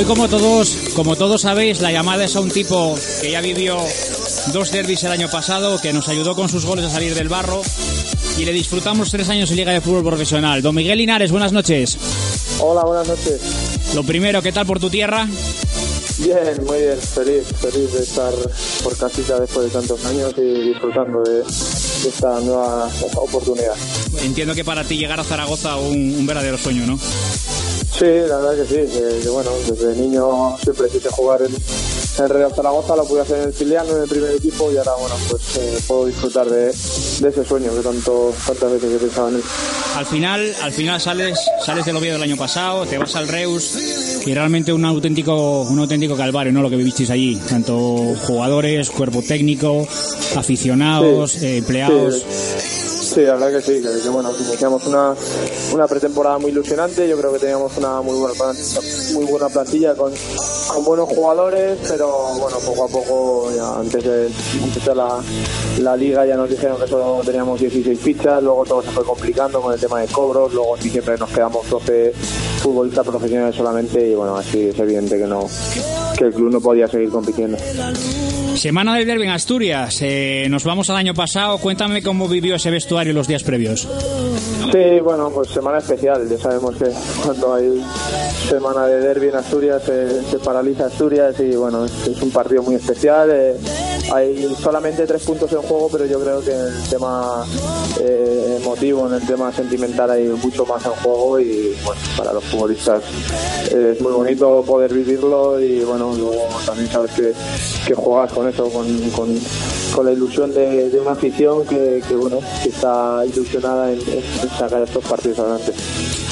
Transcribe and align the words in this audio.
Hoy 0.00 0.06
como 0.06 0.28
todos, 0.28 0.76
como 0.94 1.14
todos 1.14 1.42
sabéis, 1.42 1.80
la 1.80 1.92
llamada 1.92 2.24
es 2.24 2.34
a 2.34 2.40
un 2.40 2.50
tipo 2.50 2.96
que 3.20 3.32
ya 3.32 3.42
vivió 3.42 3.76
dos 4.52 4.70
derbis 4.72 5.04
el 5.04 5.12
año 5.12 5.28
pasado, 5.30 5.78
que 5.78 5.92
nos 5.92 6.08
ayudó 6.08 6.34
con 6.34 6.48
sus 6.48 6.64
goles 6.64 6.84
a 6.84 6.90
salir 6.90 7.14
del 7.14 7.28
barro 7.28 7.62
y 8.38 8.44
le 8.44 8.52
disfrutamos 8.52 9.10
tres 9.10 9.28
años 9.28 9.50
en 9.50 9.56
Liga 9.56 9.72
de 9.72 9.80
Fútbol 9.80 10.04
Profesional. 10.04 10.62
Don 10.62 10.74
Miguel 10.74 10.98
Linares, 10.98 11.30
buenas 11.30 11.52
noches. 11.52 11.96
Hola, 12.60 12.82
buenas 12.84 13.08
noches. 13.08 13.40
Lo 13.94 14.02
primero, 14.02 14.42
¿qué 14.42 14.52
tal 14.52 14.66
por 14.66 14.80
tu 14.80 14.90
tierra? 14.90 15.28
Bien, 16.18 16.64
muy 16.66 16.78
bien, 16.80 16.98
feliz, 16.98 17.44
feliz 17.60 17.92
de 17.92 18.02
estar 18.02 18.32
por 18.82 18.96
casita 18.96 19.40
después 19.40 19.66
de 19.66 19.72
tantos 19.72 20.04
años 20.04 20.34
y 20.36 20.68
disfrutando 20.68 21.22
de, 21.22 21.38
de 21.38 22.08
esta 22.08 22.40
nueva 22.40 22.90
oportunidad. 23.14 23.74
Entiendo 24.22 24.54
que 24.54 24.64
para 24.64 24.84
ti 24.84 24.98
llegar 24.98 25.18
a 25.18 25.24
Zaragoza 25.24 25.76
un, 25.76 26.14
un 26.18 26.26
verdadero 26.26 26.58
sueño, 26.58 26.86
¿no? 26.86 26.98
Sí, 26.98 28.04
la 28.04 28.38
verdad 28.38 28.56
que 28.56 28.68
sí, 28.68 28.92
que, 28.92 29.22
que 29.22 29.28
bueno, 29.28 29.50
desde 29.68 29.94
niño 29.96 30.56
siempre 30.62 30.88
quise 30.90 31.08
jugar 31.10 31.40
en, 31.42 31.56
en 32.18 32.28
Real 32.28 32.52
Zaragoza, 32.54 32.96
lo 32.96 33.04
pude 33.04 33.20
hacer 33.22 33.38
en 33.38 33.44
el 33.48 33.52
filial, 33.52 33.88
en 33.88 34.02
el 34.02 34.08
primer 34.08 34.32
equipo 34.32 34.70
y 34.72 34.76
ahora 34.76 34.92
bueno, 34.98 35.14
pues 35.30 35.56
eh, 35.56 35.78
puedo 35.86 36.06
disfrutar 36.06 36.48
de, 36.48 36.66
de 36.66 37.28
ese 37.28 37.44
sueño 37.44 37.74
que 37.74 37.80
tanto, 37.82 38.32
tantas 38.46 38.72
veces 38.72 38.92
he 38.94 38.98
pensado 38.98 39.28
en 39.30 39.36
él. 39.36 39.42
Al 39.96 40.06
final, 40.06 40.54
al 40.62 40.72
final 40.72 41.00
sales, 41.00 41.38
sales 41.64 41.84
del 41.86 41.96
Oviedo 41.96 42.14
del 42.14 42.22
año 42.22 42.36
pasado, 42.36 42.84
te 42.86 42.98
vas 42.98 43.14
al 43.16 43.28
Reus 43.28 43.74
y 44.26 44.34
realmente 44.34 44.72
un 44.72 44.84
auténtico, 44.84 45.62
un 45.62 45.78
auténtico 45.78 46.16
calvario, 46.16 46.52
¿no? 46.52 46.62
Lo 46.62 46.70
que 46.70 46.76
vivisteis 46.76 47.10
allí, 47.10 47.36
tanto 47.48 47.76
jugadores, 48.26 48.90
cuerpo 48.90 49.22
técnico, 49.22 49.86
aficionados, 50.36 51.32
Sí, 51.32 51.46
eh, 51.46 51.56
empleados. 51.58 52.14
sí. 52.16 52.24
Sí, 52.89 52.89
la 53.16 53.34
verdad 53.34 53.50
que 53.50 53.60
sí, 53.60 53.82
que, 53.82 54.08
bueno, 54.08 54.30
iniciamos 54.38 54.86
una, 54.86 55.14
una 55.72 55.86
pretemporada 55.88 56.38
muy 56.38 56.50
ilusionante, 56.50 57.08
yo 57.08 57.18
creo 57.18 57.32
que 57.32 57.40
teníamos 57.40 57.76
una 57.76 58.00
muy 58.02 58.16
buena 58.16 58.34
plantilla, 58.34 58.80
muy 59.14 59.24
buena 59.24 59.48
plantilla 59.48 59.94
con, 59.94 60.12
con 60.68 60.84
buenos 60.84 61.08
jugadores, 61.08 61.78
pero 61.88 62.08
bueno, 62.38 62.58
poco 62.58 62.84
a 62.84 62.88
poco, 62.88 63.52
ya 63.54 63.80
antes 63.80 64.04
de 64.04 64.26
empezar 64.62 64.96
la, 64.96 65.20
la 65.80 65.96
liga 65.96 66.24
ya 66.24 66.36
nos 66.36 66.48
dijeron 66.48 66.80
que 66.80 66.86
solo 66.86 67.20
teníamos 67.24 67.58
16 67.58 67.98
fichas, 67.98 68.42
luego 68.42 68.64
todo 68.64 68.82
se 68.82 68.90
fue 68.90 69.04
complicando 69.04 69.60
con 69.60 69.74
el 69.74 69.80
tema 69.80 70.00
de 70.00 70.06
cobros, 70.06 70.54
luego 70.54 70.76
en 70.76 70.82
diciembre 70.82 71.16
nos 71.18 71.30
quedamos 71.30 71.68
12 71.68 72.12
futbolistas 72.62 73.06
profesionales 73.06 73.56
solamente 73.56 74.08
y 74.08 74.14
bueno, 74.14 74.36
así 74.36 74.68
es 74.68 74.78
evidente 74.78 75.18
que 75.18 75.26
no 75.26 75.48
que 76.16 76.24
el 76.26 76.32
club 76.32 76.52
no 76.52 76.60
podía 76.60 76.86
seguir 76.86 77.10
compitiendo. 77.10 77.56
Semana 78.54 78.96
del 78.96 79.06
derby 79.06 79.24
en 79.24 79.30
Asturias. 79.30 79.98
Eh, 80.02 80.46
nos 80.50 80.64
vamos 80.64 80.90
al 80.90 80.96
año 80.96 81.14
pasado. 81.14 81.58
Cuéntame 81.58 82.02
cómo 82.02 82.28
vivió 82.28 82.56
ese 82.56 82.70
vestuario 82.70 83.12
los 83.12 83.26
días 83.26 83.42
previos. 83.42 83.88
Sí, 84.72 85.00
bueno, 85.02 85.30
pues 85.34 85.48
semana 85.50 85.78
especial. 85.78 86.28
Ya 86.28 86.38
sabemos 86.38 86.76
que 86.76 86.90
cuando 87.24 87.54
hay 87.54 87.82
semana 88.48 88.86
de 88.86 89.00
derby 89.00 89.28
en 89.28 89.36
Asturias 89.36 89.82
se, 89.84 90.22
se 90.24 90.38
paraliza 90.38 90.86
Asturias 90.86 91.34
y 91.40 91.56
bueno, 91.56 91.84
es, 91.86 92.06
es 92.08 92.20
un 92.22 92.30
partido 92.30 92.62
muy 92.62 92.74
especial. 92.74 93.30
eh, 93.32 93.54
hay 94.12 94.54
solamente 94.60 95.06
tres 95.06 95.22
puntos 95.22 95.52
en 95.52 95.62
juego, 95.62 95.88
pero 95.90 96.06
yo 96.06 96.20
creo 96.20 96.40
que 96.42 96.52
en 96.52 96.66
el 96.66 96.88
tema 96.88 97.44
eh, 98.00 98.58
emotivo, 98.60 99.06
en 99.06 99.14
el 99.14 99.26
tema 99.26 99.52
sentimental 99.52 100.10
hay 100.10 100.24
mucho 100.28 100.66
más 100.66 100.84
en 100.84 100.92
juego 100.92 101.38
y 101.38 101.76
bueno, 101.84 102.00
para 102.16 102.32
los 102.32 102.44
futbolistas 102.44 103.02
es 103.70 104.00
muy 104.00 104.12
bonito 104.12 104.64
poder 104.66 104.92
vivirlo 104.92 105.60
y 105.60 105.80
bueno, 105.84 106.12
luego 106.16 106.48
también 106.66 106.88
sabes 106.88 107.12
que, 107.12 107.94
juegas 107.94 108.32
con 108.32 108.48
eso, 108.48 108.70
con, 108.70 110.04
la 110.04 110.12
ilusión 110.12 110.52
de, 110.54 110.98
una 111.00 111.12
afición 111.12 111.66
que, 111.66 112.02
bueno, 112.16 112.38
que 112.62 112.70
está 112.70 113.22
ilusionada 113.26 113.92
en 113.92 114.00
sacar 114.58 114.82
estos 114.82 115.04
partidos 115.04 115.38
adelante. 115.40 115.72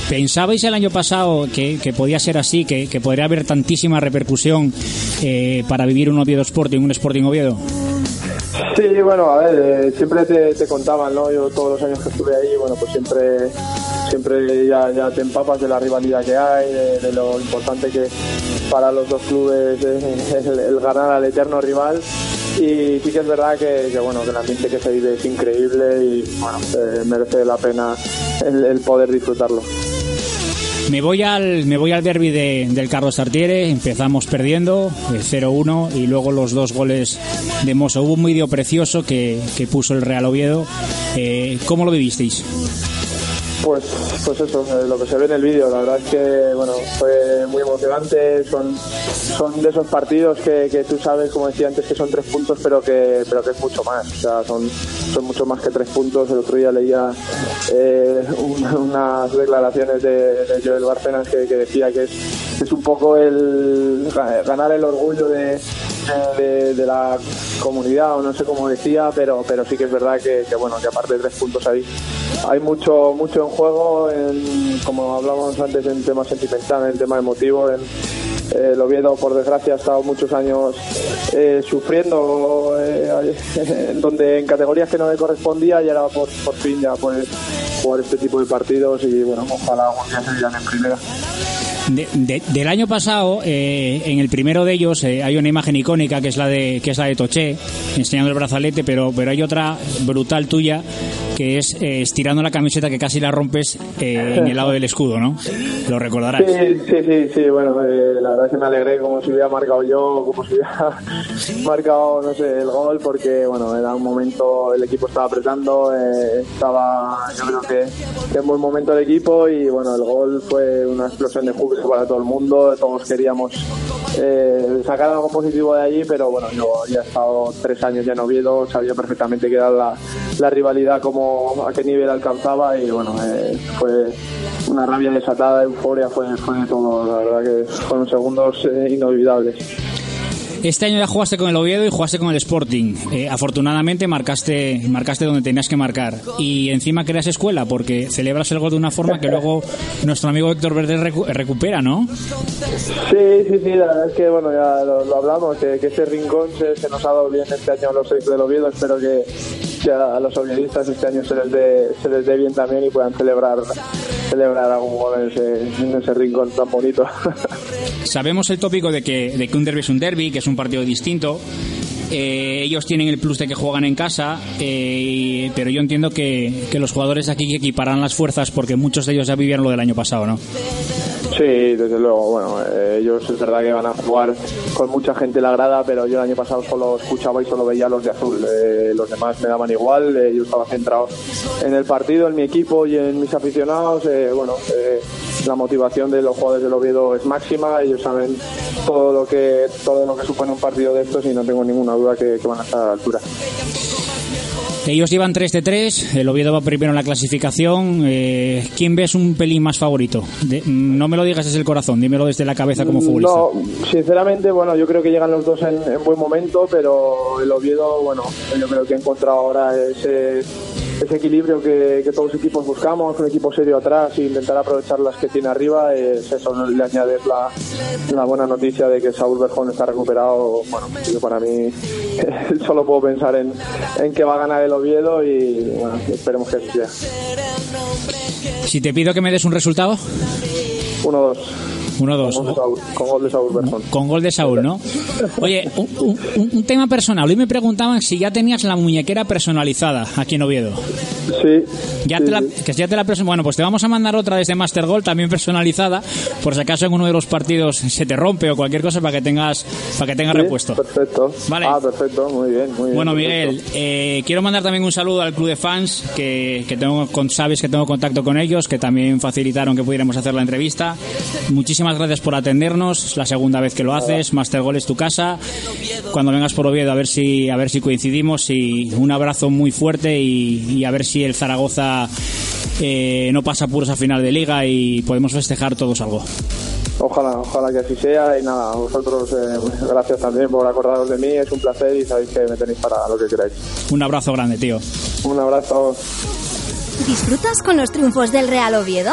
¿Pensabais 0.08 0.64
el 0.64 0.72
año 0.72 0.88
pasado 0.88 1.46
que, 1.52 1.78
que 1.78 1.92
podía 1.92 2.18
ser 2.18 2.38
así, 2.38 2.64
que, 2.64 2.88
que 2.88 2.98
podría 2.98 3.26
haber 3.26 3.44
tantísima 3.44 4.00
repercusión 4.00 4.72
eh, 5.22 5.64
para 5.68 5.84
vivir 5.84 6.08
un 6.08 6.18
Oviedo 6.18 6.40
Sporting, 6.40 6.80
un 6.80 6.90
Sporting 6.92 7.24
Oviedo? 7.24 7.58
Sí, 8.74 9.02
bueno, 9.02 9.30
a 9.30 9.44
ver, 9.44 9.86
eh, 9.86 9.92
siempre 9.96 10.24
te, 10.24 10.66
contaban, 10.66 11.14
¿no? 11.14 11.30
Yo 11.30 11.50
todos 11.50 11.72
los 11.72 11.82
años 11.82 12.00
que 12.00 12.08
estuve 12.08 12.34
ahí, 12.34 12.56
bueno, 12.58 12.74
pues 12.76 12.90
siempre 12.92 13.50
siempre 14.08 14.66
ya, 14.66 15.10
te 15.10 15.20
empapas 15.20 15.60
de 15.60 15.68
la 15.68 15.78
rivalidad 15.78 16.24
que 16.24 16.36
hay, 16.36 16.72
de, 16.72 17.12
lo 17.12 17.38
importante 17.38 17.90
que 17.90 18.06
para 18.70 18.90
los 18.90 19.08
dos 19.08 19.20
clubes 19.22 19.84
es 19.84 20.46
el, 20.46 20.80
ganar 20.80 21.10
al 21.10 21.24
eterno 21.24 21.60
rival 21.60 22.00
y 22.56 22.98
sí 23.04 23.10
que 23.12 23.18
es 23.18 23.26
verdad 23.26 23.58
que, 23.58 23.90
que, 23.92 23.98
bueno 23.98 24.22
que 24.22 24.30
el 24.30 24.36
ambiente 24.36 24.68
que 24.68 24.78
se 24.78 24.92
vive 24.92 25.14
es 25.14 25.24
increíble 25.26 26.04
y 26.04 26.38
bueno 26.38 26.58
eh, 26.58 27.04
merece 27.04 27.44
la 27.44 27.58
pena 27.58 27.94
el 28.46 28.80
poder 28.80 29.12
disfrutarlo. 29.12 29.62
Me 30.90 31.02
voy 31.02 31.22
al, 31.22 31.66
me 31.66 31.76
voy 31.76 31.92
al 31.92 32.02
derby 32.02 32.30
de, 32.30 32.66
del 32.70 32.88
Carlos 32.88 33.16
Tartiere, 33.16 33.68
empezamos 33.68 34.26
perdiendo, 34.26 34.90
eh, 35.12 35.18
0-1, 35.18 35.94
y 35.94 36.06
luego 36.06 36.32
los 36.32 36.52
dos 36.52 36.72
goles 36.72 37.18
de 37.64 37.74
Mosso. 37.74 38.02
Hubo 38.02 38.14
un 38.14 38.24
vídeo 38.24 38.48
precioso 38.48 39.04
que, 39.04 39.38
que 39.56 39.66
puso 39.66 39.92
el 39.92 40.00
Real 40.00 40.24
Oviedo. 40.24 40.66
Eh, 41.14 41.58
¿Cómo 41.66 41.84
lo 41.84 41.90
vivisteis? 41.90 42.42
Pues, 43.68 43.84
pues 44.24 44.40
eso, 44.40 44.64
eh, 44.66 44.88
lo 44.88 44.98
que 44.98 45.06
se 45.06 45.18
ve 45.18 45.26
en 45.26 45.32
el 45.32 45.42
vídeo, 45.42 45.68
la 45.68 45.80
verdad 45.80 45.98
es 45.98 46.04
que 46.08 46.54
bueno, 46.54 46.72
fue 46.98 47.46
muy 47.48 47.60
emocionante, 47.60 48.42
son, 48.44 48.74
son 48.78 49.60
de 49.60 49.68
esos 49.68 49.86
partidos 49.88 50.38
que, 50.38 50.68
que 50.70 50.84
tú 50.84 50.96
sabes, 50.96 51.30
como 51.30 51.48
decía 51.48 51.68
antes, 51.68 51.84
que 51.84 51.94
son 51.94 52.08
tres 52.10 52.24
puntos, 52.32 52.58
pero 52.62 52.80
que, 52.80 53.24
pero 53.28 53.42
que 53.42 53.50
es 53.50 53.60
mucho 53.60 53.84
más, 53.84 54.10
o 54.10 54.16
sea, 54.16 54.42
son, 54.44 54.70
son 54.70 55.24
mucho 55.24 55.44
más 55.44 55.60
que 55.60 55.68
tres 55.68 55.86
puntos. 55.90 56.30
El 56.30 56.38
otro 56.38 56.56
día 56.56 56.72
leía 56.72 57.12
eh, 57.70 58.24
un- 58.38 58.64
unas 58.88 59.36
declaraciones 59.36 60.02
de, 60.02 60.46
de 60.46 60.62
Joel 60.64 60.84
Bárcenas 60.84 61.28
que, 61.28 61.36
decía 61.44 61.92
que 61.92 62.04
es, 62.04 62.10
es 62.62 62.72
un 62.72 62.82
poco 62.82 63.18
el 63.18 64.08
ga- 64.10 64.44
ganar 64.46 64.72
el 64.72 64.82
orgullo 64.82 65.28
de, 65.28 65.60
de, 66.74 66.86
la 66.86 67.18
comunidad, 67.60 68.16
o 68.16 68.22
no 68.22 68.32
sé 68.32 68.44
cómo 68.44 68.66
decía, 68.66 69.10
pero, 69.14 69.44
pero 69.46 69.62
sí 69.66 69.76
que 69.76 69.84
es 69.84 69.92
verdad 69.92 70.18
que, 70.18 70.44
que, 70.48 70.56
bueno, 70.56 70.76
que 70.80 70.86
aparte 70.86 71.12
de 71.14 71.20
tres 71.20 71.34
puntos 71.34 71.66
ahí 71.66 71.84
hay 72.46 72.60
mucho 72.60 73.14
mucho 73.16 73.40
en 73.44 73.48
juego, 73.48 74.10
en, 74.10 74.78
como 74.84 75.16
hablábamos 75.16 75.58
antes, 75.60 75.84
en 75.86 76.02
tema 76.04 76.24
sentimental, 76.24 76.90
en 76.90 76.98
tema 76.98 77.18
emotivo. 77.18 77.70
En, 77.70 77.80
eh, 78.54 78.72
el 78.72 79.04
por 79.20 79.34
desgracia, 79.34 79.74
ha 79.74 79.76
estado 79.76 80.02
muchos 80.02 80.32
años 80.32 80.74
eh, 81.34 81.60
sufriendo, 81.68 82.74
eh, 82.80 83.34
donde 83.96 84.38
en 84.40 84.46
categorías 84.46 84.88
que 84.88 84.96
no 84.96 85.10
le 85.10 85.16
correspondía 85.18 85.82
y 85.82 85.88
ahora 85.90 86.08
por, 86.08 86.28
por 86.44 86.54
fin 86.54 86.80
ya 86.80 86.94
puede 86.94 87.24
jugar 87.82 88.00
este 88.00 88.16
tipo 88.16 88.40
de 88.40 88.46
partidos 88.46 89.02
y 89.04 89.22
bueno, 89.22 89.46
ojalá 89.50 89.88
algún 89.90 90.08
día 90.08 90.22
se 90.22 90.40
vean 90.40 90.54
en 90.54 90.64
primera. 90.64 90.96
De- 91.90 92.08
de- 92.14 92.42
del 92.52 92.68
año 92.68 92.86
pasado, 92.86 93.40
eh, 93.44 94.02
en 94.06 94.18
el 94.18 94.28
primero 94.28 94.64
de 94.64 94.72
ellos, 94.74 95.04
eh, 95.04 95.22
hay 95.22 95.36
una 95.36 95.48
imagen 95.48 95.76
icónica 95.76 96.20
que 96.22 96.28
es 96.28 96.36
la 96.36 96.46
de 96.46 96.80
que 96.82 96.90
es 96.92 96.98
la 96.98 97.04
de 97.06 97.16
Toché, 97.16 97.56
enseñando 97.96 98.28
el 98.30 98.34
brazalete, 98.34 98.82
pero, 98.84 99.12
pero 99.14 99.30
hay 99.30 99.42
otra 99.42 99.76
brutal 100.06 100.48
tuya 100.48 100.82
que 101.38 101.56
es 101.56 101.72
eh, 101.80 102.02
estirando 102.02 102.42
la 102.42 102.50
camiseta 102.50 102.90
que 102.90 102.98
casi 102.98 103.20
la 103.20 103.30
rompes 103.30 103.78
eh, 104.00 104.38
en 104.38 104.48
el 104.48 104.56
lado 104.56 104.72
del 104.72 104.82
escudo, 104.82 105.20
¿no? 105.20 105.36
Lo 105.88 105.96
recordarás. 105.96 106.42
Sí, 106.44 106.80
sí, 106.84 107.28
sí, 107.32 107.48
bueno, 107.48 107.80
eh, 107.84 108.20
la 108.20 108.30
verdad 108.30 108.46
es 108.46 108.50
que 108.50 108.58
me 108.58 108.66
alegré 108.66 108.98
como 108.98 109.22
si 109.22 109.30
hubiera 109.30 109.48
marcado 109.48 109.84
yo, 109.84 110.24
como 110.26 110.44
si 110.44 110.54
hubiera 110.54 110.98
marcado, 111.64 112.22
no 112.22 112.34
sé, 112.34 112.58
el 112.58 112.66
gol, 112.66 112.98
porque, 112.98 113.46
bueno, 113.46 113.76
era 113.76 113.94
un 113.94 114.02
momento, 114.02 114.74
el 114.74 114.82
equipo 114.82 115.06
estaba 115.06 115.26
apretando, 115.26 115.94
estaba, 115.94 117.18
yo 117.38 117.44
creo 117.44 117.60
que, 117.60 117.88
que 118.32 118.38
en 118.38 118.46
buen 118.48 118.60
momento 118.60 118.92
el 118.98 119.04
equipo 119.04 119.48
y, 119.48 119.68
bueno, 119.68 119.94
el 119.94 120.02
gol 120.02 120.42
fue 120.42 120.84
una 120.88 121.06
explosión 121.06 121.46
de 121.46 121.52
júbilo 121.52 121.88
para 121.88 122.04
todo 122.04 122.18
el 122.18 122.24
mundo, 122.24 122.74
todos 122.76 123.06
queríamos 123.06 123.54
sacar 124.84 125.10
algo 125.10 125.28
positivo 125.28 125.74
de 125.74 125.82
allí, 125.82 126.02
pero 126.04 126.30
bueno, 126.30 126.50
yo 126.52 126.66
ya 126.88 127.00
he 127.00 127.04
estado 127.04 127.52
tres 127.62 127.82
años 127.84 128.04
ya 128.04 128.12
en 128.12 128.20
Oviedo, 128.20 128.66
sabía 128.66 128.94
perfectamente 128.94 129.48
que 129.48 129.54
era 129.54 129.70
la, 129.70 129.94
la 130.38 130.50
rivalidad 130.50 131.00
como 131.00 131.66
a 131.66 131.72
qué 131.72 131.84
nivel 131.84 132.08
alcanzaba 132.08 132.76
y 132.78 132.90
bueno, 132.90 133.14
eh, 133.22 133.56
fue 133.78 134.12
una 134.68 134.86
rabia 134.86 135.10
desatada, 135.10 135.62
euforia, 135.62 136.08
fue, 136.08 136.36
fue 136.36 136.56
todo, 136.66 137.06
la 137.06 137.18
verdad 137.18 137.44
que 137.44 137.64
fueron 137.64 138.08
segundos 138.08 138.64
eh, 138.64 138.88
inolvidables. 138.90 139.87
Este 140.62 140.86
año 140.86 140.98
ya 140.98 141.06
jugaste 141.06 141.36
con 141.36 141.48
el 141.48 141.56
Oviedo 141.56 141.84
y 141.84 141.90
jugaste 141.90 142.18
con 142.18 142.30
el 142.30 142.36
Sporting. 142.36 142.94
Eh, 143.12 143.28
afortunadamente 143.28 144.06
marcaste, 144.06 144.80
marcaste 144.88 145.24
donde 145.24 145.42
tenías 145.42 145.68
que 145.68 145.76
marcar. 145.76 146.14
Y 146.38 146.70
encima 146.70 147.04
creas 147.04 147.26
escuela 147.26 147.64
porque 147.64 148.10
celebras 148.10 148.50
el 148.52 148.58
gol 148.58 148.70
de 148.70 148.76
una 148.76 148.90
forma 148.90 149.20
que 149.20 149.28
luego 149.28 149.62
nuestro 150.04 150.30
amigo 150.30 150.50
Héctor 150.50 150.74
Verde 150.74 150.96
recupera, 151.32 151.80
¿no? 151.80 152.06
Sí, 152.10 153.46
sí, 153.48 153.60
sí, 153.62 153.70
la 153.70 153.86
verdad 153.86 154.10
es 154.10 154.16
que 154.16 154.28
bueno, 154.28 154.52
ya 154.52 154.84
lo, 154.84 155.16
hablamos, 155.16 155.56
que, 155.58 155.74
ese 155.74 156.04
rincón 156.04 156.48
se, 156.58 156.88
nos 156.88 157.04
ha 157.04 157.08
dado 157.08 157.30
bien 157.30 157.44
este 157.48 157.70
año 157.70 157.90
a 157.90 157.92
los 157.92 158.08
seis 158.08 158.26
del 158.26 158.40
Oviedo. 158.40 158.68
Espero 158.68 158.98
que, 158.98 159.24
a 159.90 160.20
los 160.20 160.36
oviedistas 160.36 160.88
este 160.88 161.06
año 161.06 161.24
se 161.24 161.34
les 161.34 161.50
dé, 161.50 161.88
se 162.02 162.08
les 162.08 162.26
dé 162.26 162.36
bien 162.36 162.52
también 162.52 162.84
y 162.84 162.90
puedan 162.90 163.14
celebrar 163.14 163.58
celebrar 164.28 164.70
algún 164.70 164.98
gol 164.98 165.32
en 165.34 165.96
ese 165.96 166.14
rincón 166.14 166.50
tan 166.50 166.70
bonito. 166.70 167.06
Sabemos 168.04 168.50
el 168.50 168.58
tópico 168.58 168.90
de 168.90 169.02
que, 169.02 169.36
de 169.36 169.48
que 169.48 169.56
un 169.56 169.64
derby 169.64 169.80
es 169.80 169.88
un 169.88 169.98
derby, 169.98 170.30
que 170.30 170.38
es 170.38 170.46
un 170.46 170.56
partido 170.56 170.84
distinto. 170.84 171.40
Eh, 172.10 172.62
ellos 172.62 172.86
tienen 172.86 173.08
el 173.08 173.18
plus 173.18 173.38
de 173.38 173.46
que 173.46 173.54
juegan 173.54 173.84
en 173.84 173.94
casa, 173.94 174.40
eh, 174.58 175.50
pero 175.54 175.68
yo 175.68 175.80
entiendo 175.80 176.10
que, 176.10 176.68
los 176.78 176.92
jugadores 176.92 177.28
aquí 177.28 177.54
equiparán 177.54 178.00
las 178.00 178.14
fuerzas 178.14 178.50
porque 178.50 178.76
muchos 178.76 179.04
de 179.04 179.12
ellos 179.12 179.26
ya 179.26 179.34
vivieron 179.34 179.64
lo 179.64 179.70
del 179.70 179.80
año 179.80 179.94
pasado, 179.94 180.26
¿no? 180.26 180.38
Sí, 180.38 181.44
desde 181.76 181.98
luego. 181.98 182.30
Bueno, 182.30 182.56
eh, 182.62 182.98
ellos 183.00 183.28
es 183.28 183.38
verdad 183.38 183.60
que 183.60 183.72
van 183.72 183.86
a 183.86 183.92
jugar 183.92 184.34
con 184.74 184.90
mucha 184.90 185.14
gente 185.14 185.38
en 185.38 185.42
la 185.42 185.52
grada, 185.52 185.84
pero 185.84 186.06
yo 186.06 186.18
el 186.18 186.30
año 186.30 186.36
pasado 186.36 186.62
solo 186.62 186.96
escuchaba 186.96 187.42
y 187.42 187.44
solo 187.44 187.66
veía 187.66 187.88
los 187.88 188.02
de 188.02 188.10
azul. 188.10 188.42
Eh, 188.44 188.92
los 188.94 189.10
demás 189.10 189.40
me 189.40 189.48
daban 189.48 189.70
igual. 189.70 190.14
Yo 190.34 190.44
estaba 190.44 190.64
centrado 190.64 191.08
en 191.64 191.74
el 191.74 191.84
partido, 191.84 192.28
en 192.28 192.36
mi 192.36 192.42
equipo 192.42 192.86
y 192.86 192.96
en 192.96 193.20
mis 193.20 193.34
aficionados. 193.34 194.04
bueno, 194.34 194.54
la 195.48 195.56
motivación 195.56 196.10
de 196.10 196.22
los 196.22 196.36
jugadores 196.36 196.62
del 196.62 196.72
Oviedo 196.72 197.16
es 197.16 197.24
máxima. 197.24 197.82
Ellos 197.82 198.02
saben 198.02 198.36
todo 198.86 199.12
lo 199.12 199.26
que 199.26 199.66
todo 199.84 200.06
lo 200.06 200.16
que 200.16 200.26
supone 200.26 200.52
un 200.52 200.60
partido 200.60 200.94
de 200.94 201.02
estos 201.02 201.24
y 201.24 201.28
no 201.28 201.42
tengo 201.44 201.64
ninguna 201.64 201.94
duda 201.94 202.14
que, 202.14 202.38
que 202.40 202.46
van 202.48 202.60
a 202.60 202.62
estar 202.62 202.80
a 202.80 202.86
la 202.86 202.92
altura. 202.92 203.18
Ellos 204.88 205.10
llevan 205.10 205.34
3 205.34 205.52
de 205.52 205.60
3, 205.60 206.14
el 206.14 206.28
Oviedo 206.30 206.50
va 206.50 206.62
primero 206.62 206.92
en 206.92 206.96
la 206.96 207.02
clasificación. 207.02 208.04
Eh, 208.06 208.66
¿Quién 208.74 208.96
ves 208.96 209.14
un 209.14 209.34
pelín 209.34 209.62
más 209.62 209.76
favorito? 209.76 210.24
no 210.66 211.08
me 211.08 211.16
lo 211.16 211.24
digas 211.24 211.44
desde 211.44 211.58
el 211.58 211.64
corazón, 211.64 212.00
dímelo 212.00 212.24
desde 212.24 212.46
la 212.46 212.54
cabeza 212.54 212.86
como 212.86 213.02
futbolista. 213.02 213.30
No, 213.30 213.52
sinceramente, 213.90 214.50
bueno, 214.50 214.74
yo 214.76 214.86
creo 214.86 215.02
que 215.02 215.10
llegan 215.10 215.30
los 215.30 215.44
dos 215.44 215.60
en, 215.62 216.02
buen 216.02 216.18
momento, 216.18 216.66
pero 216.70 217.38
el 217.42 217.52
Oviedo, 217.52 218.02
bueno, 218.02 218.22
yo 218.58 218.66
creo 218.66 218.84
que 218.84 218.94
ha 218.94 218.96
encontrado 218.96 219.38
ahora 219.38 219.72
ese 219.76 220.42
ese 221.00 221.16
equilibrio 221.16 221.62
que, 221.62 222.10
todos 222.14 222.32
los 222.32 222.40
equipos 222.40 222.66
buscamos, 222.66 223.18
un 223.18 223.26
equipo 223.26 223.52
serio 223.52 223.76
atrás 223.78 224.18
e 224.18 224.24
intentar 224.24 224.56
aprovechar 224.56 224.98
las 225.00 225.16
que 225.16 225.28
tiene 225.28 225.48
arriba, 225.48 225.94
es 225.94 226.30
eso, 226.30 226.66
le 226.66 226.82
añades 226.82 227.24
la, 227.26 227.48
la 228.14 228.24
buena 228.24 228.46
noticia 228.46 228.88
de 228.88 229.00
que 229.00 229.12
Saúl 229.12 229.38
Berjón 229.38 229.70
está 229.70 229.86
recuperado, 229.86 230.62
bueno, 230.70 230.88
yo 231.10 231.20
para 231.20 231.38
mí 231.38 231.72
solo 232.66 232.84
puedo 232.84 233.02
pensar 233.02 233.36
en, 233.36 233.52
en 233.98 234.12
que 234.12 234.24
va 234.24 234.34
a 234.34 234.38
ganar 234.38 234.62
el 234.62 234.72
Oviedo 234.72 235.22
y 235.22 235.70
bueno, 235.78 235.96
esperemos 236.08 236.48
que 236.48 236.56
así 236.56 236.70
sea. 236.70 236.88
Si 238.66 238.80
te 238.80 238.92
pido 238.92 239.14
que 239.14 239.20
me 239.20 239.30
des 239.30 239.44
un 239.44 239.52
resultado. 239.52 239.96
1-2. 241.04 241.77
1-2. 241.98 242.94
Con, 242.94 243.08
gol 243.08 243.22
de 243.22 243.30
Saúl 243.30 243.82
Con 243.90 244.08
gol 244.08 244.22
de 244.22 244.32
Saúl, 244.32 244.62
¿no? 244.62 244.80
Oye, 245.40 245.70
un, 245.76 246.62
tema 246.64 246.86
personal. 246.86 247.28
Hoy 247.28 247.36
me 247.36 247.46
preguntaban 247.46 248.02
si 248.02 248.18
ya 248.18 248.30
tenías 248.30 248.64
la 248.64 248.76
muñequera 248.76 249.24
personalizada 249.24 250.06
aquí 250.16 250.36
en 250.36 250.42
Oviedo. 250.42 250.72
Sí. 251.42 251.64
Ya 252.06 252.18
te 252.18 252.30
la, 252.30 252.42
que 252.42 252.72
ya 252.72 252.88
te 252.88 252.96
la 252.96 253.04
Bueno, 253.04 253.42
pues 253.42 253.56
te 253.56 253.62
vamos 253.62 253.84
a 253.84 253.88
mandar 253.88 254.16
otra 254.16 254.36
desde 254.36 254.54
Master 254.54 254.86
Gold, 254.86 255.04
también 255.04 255.28
personalizada, 255.28 256.02
por 256.42 256.54
si 256.54 256.60
acaso 256.60 256.86
en 256.86 256.92
uno 256.92 257.06
de 257.06 257.12
los 257.12 257.26
partidos 257.26 257.76
se 257.76 258.06
te 258.06 258.16
rompe 258.16 258.50
o 258.50 258.56
cualquier 258.56 258.82
cosa 258.82 259.00
para 259.00 259.12
que 259.12 259.22
tengas 259.22 259.64
para 259.98 260.12
que 260.12 260.16
tengas 260.16 260.34
repuesto. 260.34 260.74
Perfecto. 260.74 261.32
Vale. 261.48 261.66
Ah, 261.66 261.78
perfecto. 261.80 262.28
Muy 262.28 262.50
bien, 262.50 262.72
muy 262.74 262.84
bien. 262.86 262.94
Bueno, 262.94 263.14
Miguel, 263.14 263.62
eh, 263.74 264.22
quiero 264.26 264.42
mandar 264.42 264.62
también 264.62 264.84
un 264.84 264.92
saludo 264.92 265.22
al 265.22 265.34
club 265.34 265.48
de 265.48 265.56
fans 265.56 266.04
que, 266.14 266.64
que 266.68 266.76
tengo 266.76 267.06
con, 267.08 267.30
sabes 267.30 267.60
que 267.60 267.68
tengo 267.68 267.86
contacto 267.86 268.24
con 268.24 268.38
ellos, 268.38 268.68
que 268.68 268.78
también 268.78 269.20
facilitaron 269.20 269.76
que 269.76 269.82
pudiéramos 269.82 270.16
hacer 270.16 270.34
la 270.34 270.42
entrevista. 270.42 270.96
Muchísimas 271.50 271.87
gracias 271.96 272.20
por 272.20 272.34
atendernos. 272.34 273.04
Es 273.04 273.16
la 273.16 273.24
segunda 273.24 273.60
vez 273.60 273.74
que 273.74 273.84
lo 273.84 273.94
haces. 273.94 274.32
Master 274.32 274.62
Gol 274.62 274.76
es 274.76 274.84
tu 274.84 274.96
casa. 274.96 275.38
Cuando 276.12 276.32
vengas 276.32 276.52
por 276.52 276.66
Oviedo 276.66 276.90
a 276.90 276.94
ver 276.94 277.06
si 277.06 277.48
a 277.48 277.56
ver 277.56 277.70
si 277.70 277.80
coincidimos 277.80 278.50
y 278.50 278.92
un 278.94 279.10
abrazo 279.12 279.50
muy 279.50 279.70
fuerte 279.70 280.18
y, 280.18 280.84
a 280.84 280.90
ver 280.90 281.04
si 281.04 281.24
el 281.24 281.34
Zaragoza 281.34 282.08
eh, 282.80 283.30
no 283.32 283.42
pasa 283.42 283.66
puros 283.66 283.88
a 283.88 283.96
final 283.96 284.22
de 284.22 284.32
liga 284.32 284.66
y 284.66 285.02
podemos 285.02 285.32
festejar 285.32 285.76
todos 285.76 286.00
algo. 286.00 286.22
Ojalá, 287.00 287.38
ojalá 287.38 287.70
que 287.70 287.78
así 287.78 287.94
sea 287.94 288.38
y 288.38 288.42
nada, 288.42 288.74
vosotros 288.74 289.32
eh, 289.32 289.86
gracias 289.88 290.18
también 290.18 290.48
por 290.48 290.66
acordaros 290.66 291.08
de 291.08 291.16
mí, 291.16 291.28
es 291.28 291.50
un 291.52 291.60
placer 291.60 291.94
y 291.96 292.04
sabéis 292.04 292.30
que 292.30 292.40
me 292.40 292.56
tenéis 292.56 292.78
para 292.80 292.96
lo 293.08 293.16
que 293.16 293.26
queráis. 293.28 293.52
Un 293.92 294.02
abrazo 294.02 294.32
grande, 294.32 294.58
tío. 294.58 294.80
Un 295.22 295.38
abrazo. 295.38 295.94
¿Disfrutas 297.06 297.62
con 297.64 297.76
los 297.76 297.92
triunfos 297.92 298.32
del 298.32 298.48
Real 298.48 298.74
Oviedo? 298.74 299.12